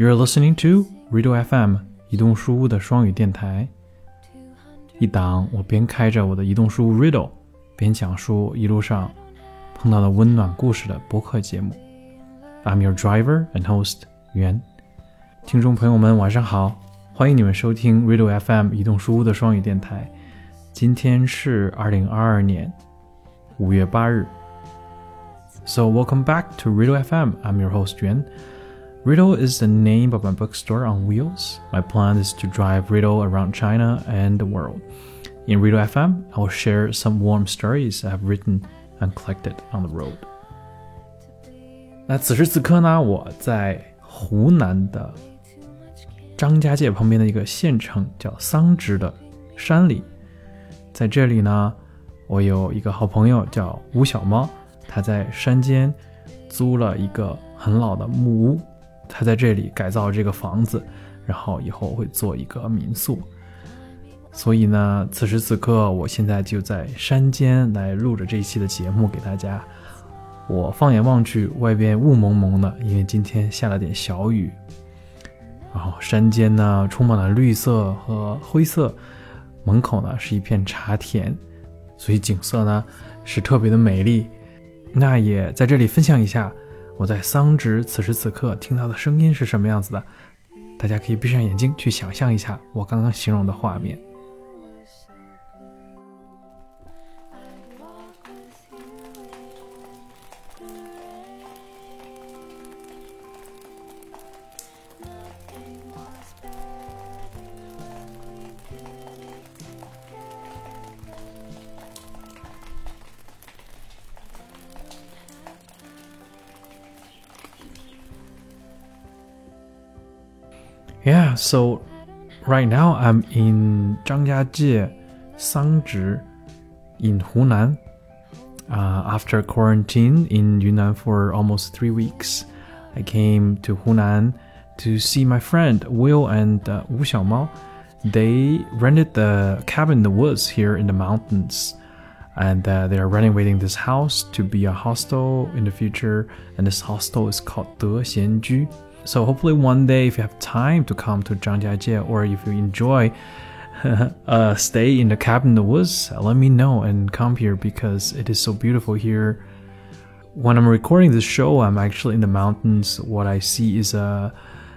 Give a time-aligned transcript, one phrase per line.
[0.00, 1.76] You're listening to Riddle FM
[2.08, 3.68] 移动书屋的双语电台，
[4.98, 7.28] 一档我边开着我的移动书屋 Riddle，
[7.76, 9.10] 边讲述一路上
[9.74, 11.76] 碰到的温暖故事的播客节目。
[12.64, 14.58] I'm your driver and host 袁。
[15.44, 16.80] 听众朋友们，晚上好，
[17.12, 20.10] 欢迎你们收听 Riddle FM 移动书屋的双语电台。
[20.72, 22.72] 今天是二零二二年
[23.58, 24.26] 五月八日。
[25.66, 27.32] So welcome back to Riddle FM.
[27.42, 28.24] I'm your host Yuan.
[29.03, 31.59] Riddle is the name of my bookstore on wheels.
[31.71, 34.81] My plan is to drive Riddle around China and the world.
[35.45, 38.63] In Riddle FM, I will share some warm stories I have written
[38.99, 40.17] and collected on the road.
[42.07, 45.13] 那此时此刻呢，我在湖南的
[46.35, 49.13] 张家界旁边的一个县城叫桑植的
[49.55, 50.03] 山里，
[50.91, 51.71] 在这里呢，
[52.27, 54.49] 我有一个好朋友叫吴小猫，
[54.87, 55.93] 他在山间
[56.49, 58.59] 租了一个很老的木屋。
[59.10, 60.82] 他在这里改造这个房子，
[61.26, 63.20] 然后以后会做一个民宿。
[64.32, 69.62] 所以呢，此时此刻，我现在就在山间来录着这一期的节目给大家。
[70.48, 74.50] 我放眼望去，外边雾蒙蒙的，因为今天下了点小雨。
[75.74, 78.94] 然后山间呢，充满了绿色和灰色，
[79.64, 81.36] 门口呢是一片茶田，
[81.96, 82.84] 所以景色呢
[83.24, 84.26] 是特别的美丽。
[84.92, 86.52] 那也在这里分享一下。
[87.00, 90.04] 我在桑植此时此刻听到的声音是什么样子的？
[90.78, 93.98] 大家可以闭上眼睛去想象一下我刚刚形容的画面。
[121.50, 121.82] So
[122.46, 124.86] right now I'm in Zhangjiajie,
[125.36, 126.24] Sangzhi,
[127.00, 127.76] in Hunan.
[128.70, 132.44] Uh, after quarantine in Yunnan for almost three weeks,
[132.94, 134.32] I came to Hunan
[134.78, 137.50] to see my friend Will and uh, Wu Xiaomao.
[138.04, 141.74] They rented the cabin in the woods here in the mountains,
[142.36, 146.28] and uh, they are renovating this house to be a hostel in the future.
[146.56, 148.72] And this hostel is called De Xianju.
[149.04, 152.52] So hopefully one day, if you have time to come to Zhangjiajie, or if you
[152.52, 153.12] enjoy
[154.26, 158.12] uh, stay in the cabin in the woods, let me know and come here because
[158.12, 159.44] it is so beautiful here.
[160.34, 163.00] When I'm recording this show, I'm actually in the mountains.
[163.00, 164.30] What I see is uh,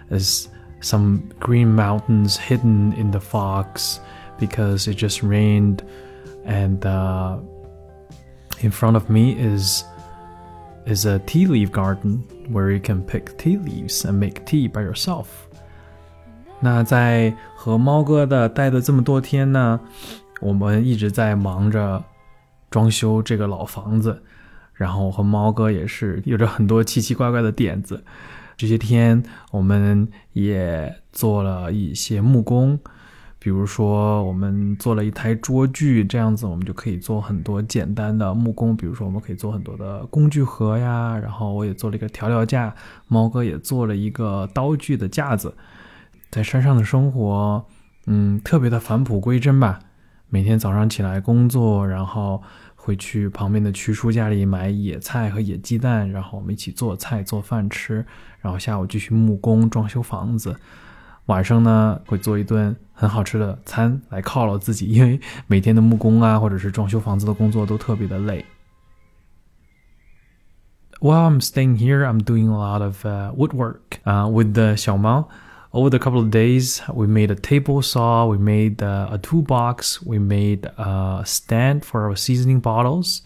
[0.10, 4.00] is some green mountains hidden in the fogs
[4.40, 5.84] because it just rained,
[6.46, 7.40] and uh,
[8.62, 9.84] in front of me is
[10.86, 12.22] is a tea leaf garden
[12.52, 15.26] where you can pick tea leaves and make tea by yourself。
[16.60, 19.80] 那在和猫哥的待的这么多天呢，
[20.42, 22.04] 我们一直在忙着
[22.70, 24.22] 装修这个老房子，
[24.74, 28.04] 然后和猫哥也是有着很多奇奇怪怪的点子。
[28.56, 32.80] 这些天我们也做了一些木工。
[33.44, 38.74] 比如说，我们做了一台桌具，这样子我们就可以做很多简单的木工。
[38.74, 41.20] 比如说，我们可以做很多的工具盒呀。
[41.22, 42.74] 然后我也做了一个调料架，
[43.09, 45.54] 猫哥也做了一个刀具的架子。
[46.31, 47.66] 在山上的生活，
[48.06, 49.80] 嗯，特别的返璞归真吧。
[50.30, 52.42] 每天早上起来工作，然后
[52.78, 58.06] 会去旁边的区叔家里买野菜和野鸡蛋，然后我们一起做菜做饭吃。
[58.40, 60.56] 然后下午继续木工装修房子。
[61.27, 68.45] 晚上呢，会做一顿很好吃的餐来犒劳自己，因为每天的木工啊，或者是装修房子的工作都特别的累。
[71.01, 75.27] While I'm staying here, I'm doing a lot of uh, woodwork uh, with the Xiaomao.
[75.71, 80.03] Over the couple of days, we made a table saw, we made uh, a toolbox,
[80.03, 83.23] we made a stand for our seasoning bottles,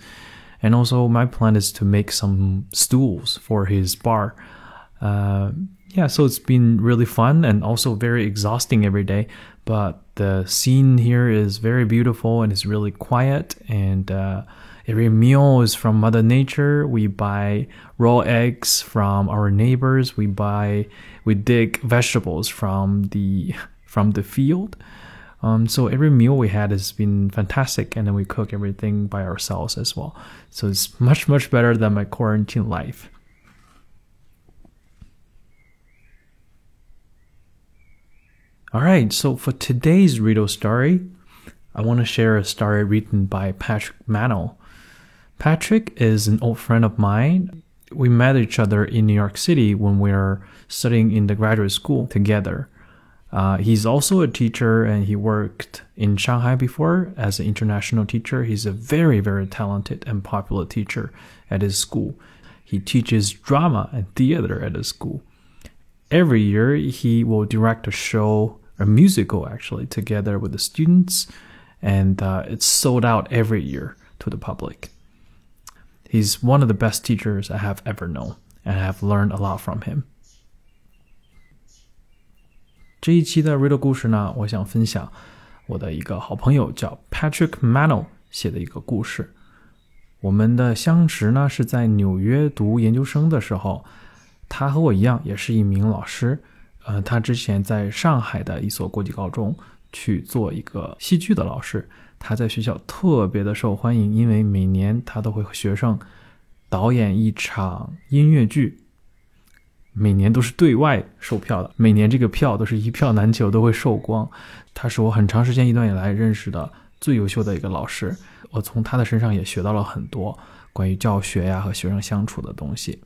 [0.60, 4.34] and also my plan is to make some stools for his bar.
[5.97, 9.25] yeah, so it's been really fun and also very exhausting every day.
[9.65, 13.55] But the scene here is very beautiful and it's really quiet.
[13.67, 14.43] And uh,
[14.85, 16.85] every meal is from Mother Nature.
[16.85, 17.67] We buy
[17.97, 20.15] raw eggs from our neighbors.
[20.15, 20.85] We buy,
[21.25, 23.55] we dig vegetables from the
[23.87, 24.77] from the field.
[25.41, 29.23] Um, so every meal we had has been fantastic, and then we cook everything by
[29.23, 30.15] ourselves as well.
[30.51, 33.09] So it's much much better than my quarantine life.
[38.73, 40.99] All right, so for today's riddle story,
[41.73, 44.57] I want to share a story written by Patrick Mano.
[45.39, 47.63] Patrick is an old friend of mine.
[47.93, 51.71] we met each other in New York City when we were studying in the graduate
[51.71, 52.67] school together.
[53.31, 58.43] Uh, he's also a teacher and he worked in Shanghai before as an international teacher.
[58.43, 61.13] He's a very, very talented and popular teacher
[61.49, 62.19] at his school.
[62.65, 65.23] He teaches drama and theater at his school.
[66.09, 71.26] Every year, he will direct a show, a musical actually, together with the students,
[71.80, 74.90] and uh, it's sold out every year to the public.
[76.08, 79.36] He's one of the best teachers I have ever known, and I have learned a
[79.36, 80.02] lot from him.
[83.00, 85.12] 这一期的 Riddle 故事呢，我想分享
[85.66, 89.34] 我的一个好朋友叫 Patrick Mano 写的一个故事。
[90.20, 93.84] 我们的相识呢是在纽约读研究生的时候，
[94.48, 96.42] 他和我一样也是一名老师。
[96.87, 99.53] 呃，他之前在上海的一所国际高中
[99.91, 101.87] 去做一个戏剧的老师。
[102.17, 105.99] 他在学校特别的受欢迎，因为每年他都会和学生
[106.69, 108.79] 导演一场音乐剧。
[109.91, 114.29] 每年都是对外售票的，每年这个票都是一票难求，都会售光。
[114.73, 118.15] 他是我很长时间一段以来认识的最优秀的一个老师，
[118.51, 120.37] 我从他的身上也学到了很多
[120.71, 123.01] 关于教学呀和学生相处的东西。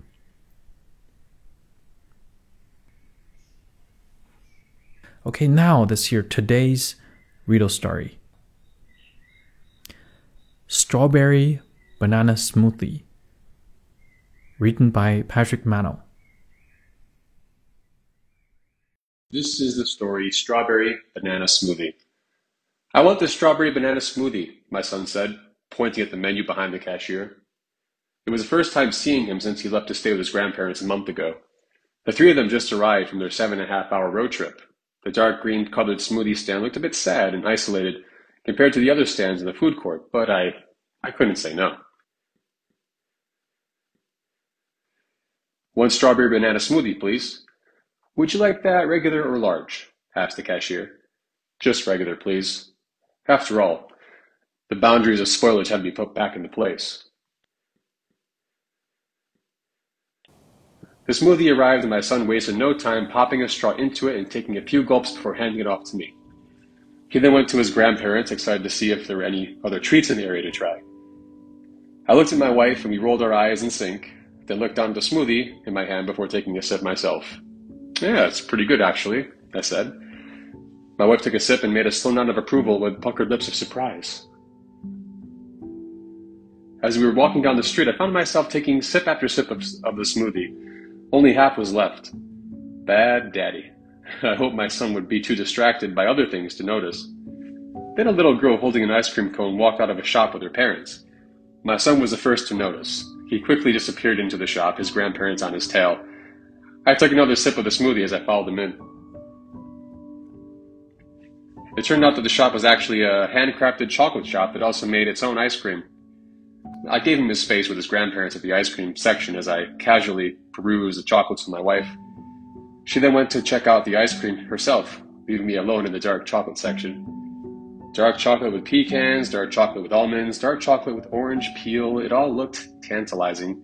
[5.23, 6.95] Okay, now let's hear today's
[7.45, 8.17] riddle story.
[10.67, 11.61] Strawberry
[11.99, 13.03] Banana Smoothie,
[14.57, 16.01] written by Patrick Mano.
[19.29, 21.93] This is the story Strawberry Banana Smoothie.
[22.93, 25.39] I want the strawberry banana smoothie, my son said,
[25.69, 27.37] pointing at the menu behind the cashier.
[28.25, 30.81] It was the first time seeing him since he left to stay with his grandparents
[30.81, 31.35] a month ago.
[32.05, 34.61] The three of them just arrived from their seven and a half hour road trip.
[35.03, 38.03] The dark green colored smoothie stand looked a bit sad and isolated
[38.45, 40.53] compared to the other stands in the food court, but I,
[41.03, 41.77] I couldn't say no.
[45.73, 47.45] One strawberry banana smoothie, please,
[48.15, 49.89] would you like that regular or large?
[50.15, 50.91] asked the cashier.
[51.59, 52.73] Just regular, please.
[53.27, 53.87] After all,
[54.69, 57.09] the boundaries of spoilage had to be put back into place.
[61.07, 64.29] The smoothie arrived and my son wasted no time popping a straw into it and
[64.29, 66.13] taking a few gulps before handing it off to me.
[67.09, 70.09] He then went to his grandparents, excited to see if there were any other treats
[70.09, 70.79] in the area to try.
[72.07, 74.11] I looked at my wife and we rolled our eyes in sync,
[74.45, 77.25] then looked down at the smoothie in my hand before taking a sip myself.
[77.99, 79.93] Yeah, it's pretty good, actually, I said.
[80.97, 83.47] My wife took a sip and made a slow nod of approval with puckered lips
[83.47, 84.27] of surprise.
[86.83, 89.63] As we were walking down the street, I found myself taking sip after sip of,
[89.83, 90.70] of the smoothie.
[91.11, 92.11] Only half was left.
[92.85, 93.71] Bad daddy.
[94.23, 97.07] I hoped my son would be too distracted by other things to notice.
[97.95, 100.43] Then a little girl holding an ice cream cone walked out of a shop with
[100.43, 101.05] her parents.
[101.63, 103.05] My son was the first to notice.
[103.29, 106.03] He quickly disappeared into the shop, his grandparents on his tail,
[106.83, 108.73] I took another sip of the smoothie as I followed them in.
[111.77, 115.07] It turned out that the shop was actually a handcrafted chocolate shop that also made
[115.07, 115.83] its own ice cream.
[116.89, 119.65] I gave him his space with his grandparents at the ice cream section as I
[119.79, 121.87] casually perused the chocolates with my wife.
[122.85, 125.99] She then went to check out the ice cream herself, leaving me alone in the
[125.99, 127.05] dark chocolate section.
[127.93, 132.33] Dark chocolate with pecans, dark chocolate with almonds, dark chocolate with orange peel, it all
[132.33, 133.61] looked tantalizing.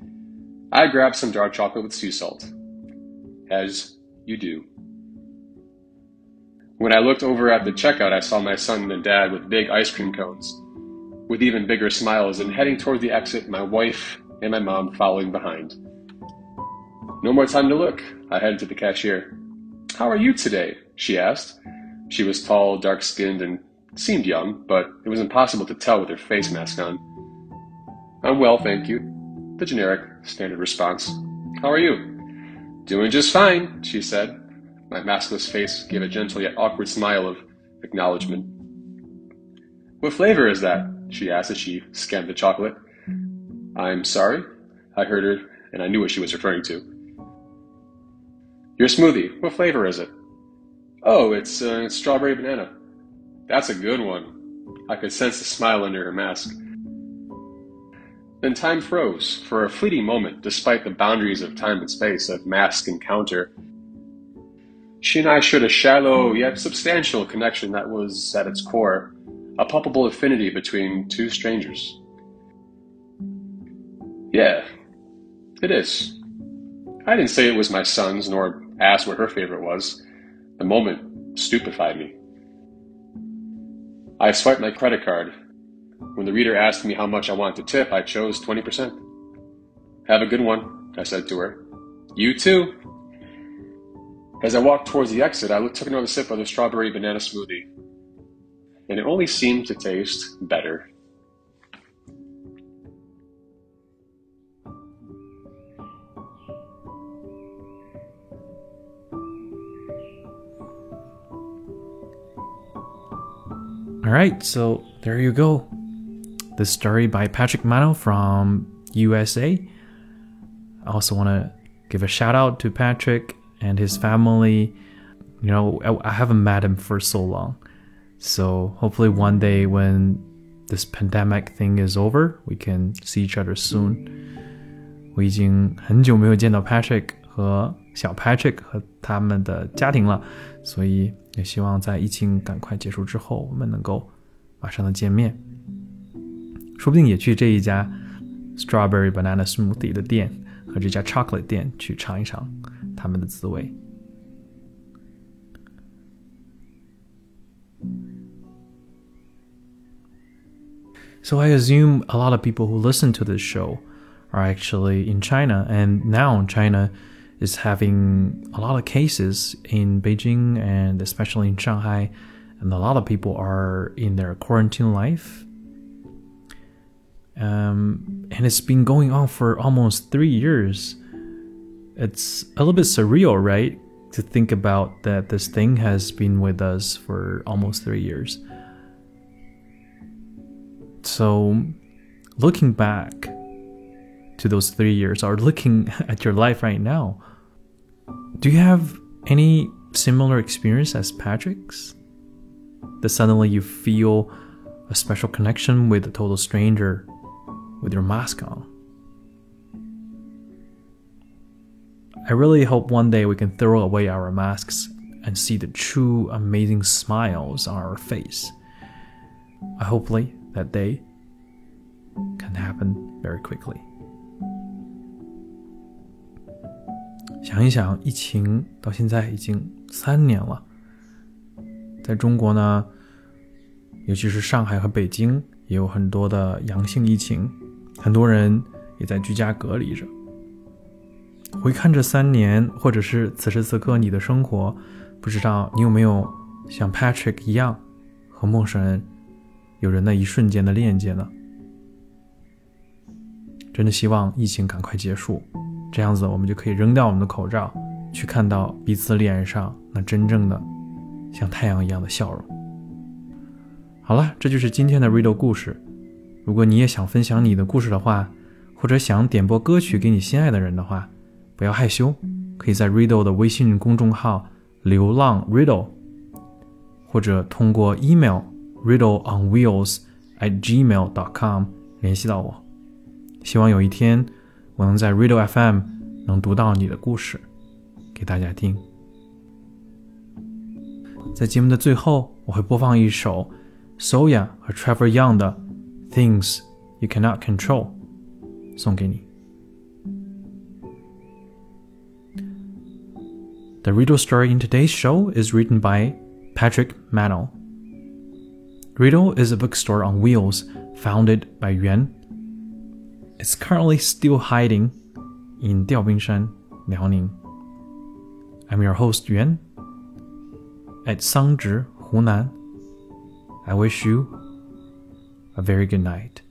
[0.71, 2.45] I grabbed some dark chocolate with sea salt
[3.49, 4.65] as you do.
[6.77, 9.69] When I looked over at the checkout, I saw my son and dad with big
[9.69, 10.61] ice cream cones,
[11.27, 15.31] with even bigger smiles, and heading toward the exit, my wife and my mom following
[15.31, 15.75] behind.
[17.23, 18.01] No more time to look.
[18.31, 19.37] I headed to the cashier.
[19.95, 20.77] How are you today?
[20.95, 21.59] she asked.
[22.09, 23.59] She was tall, dark skinned, and
[23.95, 26.97] seemed young, but it was impossible to tell with her face mask on.
[28.23, 28.99] I'm well, thank you.
[29.57, 31.11] The generic, standard response.
[31.61, 32.83] How are you?
[32.85, 34.39] Doing just fine, she said.
[34.89, 37.37] My maskless face gave a gentle yet awkward smile of
[37.83, 38.45] acknowledgement.
[39.99, 40.85] What flavor is that?
[41.09, 42.75] She asked as she scanned the chocolate.
[43.75, 44.43] I'm sorry?
[44.95, 46.81] I heard her, and I knew what she was referring to.
[48.77, 50.09] Your smoothie, what flavor is it?
[51.03, 52.73] Oh, it's uh, strawberry banana.
[53.47, 54.85] That's a good one.
[54.89, 56.53] I could sense the smile under her mask.
[58.41, 62.45] Then time froze for a fleeting moment, despite the boundaries of time and space of
[62.45, 63.51] mask encounter.
[64.99, 69.13] She and I shared a shallow yet substantial connection that was, at its core,
[69.59, 71.99] a palpable affinity between two strangers.
[74.31, 74.65] Yeah,
[75.61, 76.19] it is.
[77.05, 80.03] I didn't say it was my son's, nor ask what her favorite was.
[80.59, 82.13] The moment stupefied me.
[84.19, 85.33] I swiped my credit card
[85.99, 88.99] when the reader asked me how much I wanted to tip, I chose 20%.
[90.07, 90.93] Have a good one.
[90.97, 91.65] I said to her.
[92.15, 92.73] You too.
[94.43, 97.67] As I walked towards the exit, I took another sip of the strawberry banana smoothie,
[98.89, 100.89] and it only seemed to taste better.
[114.07, 115.67] All right, so there you go.
[116.57, 119.59] The story by Patrick Mano from USA.
[120.85, 121.51] I also want to
[121.89, 124.73] give a shout out to Patrick and his family.
[125.41, 127.57] You know, I, haven't met him for so long.
[128.18, 130.16] So hopefully one day when
[130.68, 133.96] this pandemic thing is over, we can see each other soon.
[135.14, 140.22] 我已经很久没有见到 Patrick 和小 Patrick 和他们的家庭了，
[140.62, 144.08] 所以也希望在疫情赶快结束之后，我们能够
[144.60, 145.36] 马上的见面，
[146.78, 147.90] 说不定也去这一家
[148.56, 150.32] Strawberry Banana Smoothie 的店
[150.68, 152.48] 和这家 Chocolate 店去尝一尝
[152.96, 153.70] 他们的滋味。
[161.27, 163.81] So I assume a lot of people who listen to this show
[164.31, 166.89] are actually in China, and now China
[167.41, 172.11] is having a lot of cases in Beijing and especially in Shanghai,
[172.61, 175.43] and a lot of people are in their quarantine life.
[177.35, 180.95] Um, and it's been going on for almost three years.
[181.97, 183.77] It's a little bit surreal, right?
[184.13, 188.39] To think about that this thing has been with us for almost three years.
[191.07, 191.63] So,
[192.37, 193.29] looking back
[194.37, 197.21] to those three years or looking at your life right now,
[198.39, 201.95] do you have any similar experience as Patrick's?
[203.01, 204.31] That suddenly you feel
[204.89, 207.07] a special connection with a total stranger
[207.81, 208.67] with your mask on.
[212.27, 214.89] I really hope one day we can throw away our masks
[215.23, 218.51] and see the true amazing smiles on our face.
[219.79, 220.99] I hopefully that day
[222.39, 223.77] can happen very quickly.
[227.43, 230.61] 想一想，疫情到现在已经三年了，
[232.03, 232.85] 在中国呢，
[234.07, 237.49] 尤其是上海和北京，也有很多的阳性疫情，
[237.99, 238.61] 很多人
[238.99, 240.05] 也在居家隔离着。
[241.61, 244.75] 回看这三年，或者是此时此刻你的生活，
[245.21, 246.27] 不知道你有没有
[246.67, 247.79] 像 Patrick 一样，
[248.29, 249.01] 和陌生人
[249.79, 251.27] 有着那一瞬间的链接呢？
[253.73, 255.41] 真的希望疫情赶快结束。
[255.91, 257.71] 这样子，我们就可以扔掉我们的口罩，
[258.11, 260.61] 去看到彼此脸上那真正的
[261.31, 262.43] 像太阳一样的笑容。
[264.01, 265.79] 好了，这就是今天的 Riddle 故事。
[266.45, 268.29] 如果你也想分享你的故事的话，
[268.75, 271.09] 或者想点播歌曲给你心爱的人的话，
[271.55, 272.13] 不要害羞，
[272.57, 274.47] 可以在 Riddle 的微信公众号
[274.83, 275.87] “流浪 Riddle”，
[277.07, 278.41] 或者通过 email
[278.84, 280.00] riddleonwheels
[280.40, 281.64] at gmail.com
[282.00, 282.54] 联系到我。
[283.42, 284.24] 希望有一天。
[284.74, 285.80] 我能在 Radio FM
[286.26, 287.38] 能读到你的故事，
[288.14, 288.74] 给大家听。
[291.34, 293.48] 在节目的最后，我会播放一首
[293.98, 295.56] Soya 和 Trevor Young 的《
[296.12, 296.60] Things
[297.00, 299.20] You Cannot Control》，送给你。
[303.82, 306.14] The riddle story in today's show is written by
[306.54, 307.48] Patrick Mano.
[308.97, 312.11] Riddle is a bookstore on wheels founded by Yuan
[313.39, 314.89] It's currently still hiding
[315.61, 316.51] in Diaobingshan,
[316.89, 317.29] Liaoning.
[318.71, 319.59] I'm your host Yuan
[321.05, 322.49] at Sangzhi, Hunan.
[323.67, 324.33] I wish you
[325.55, 326.41] a very good night.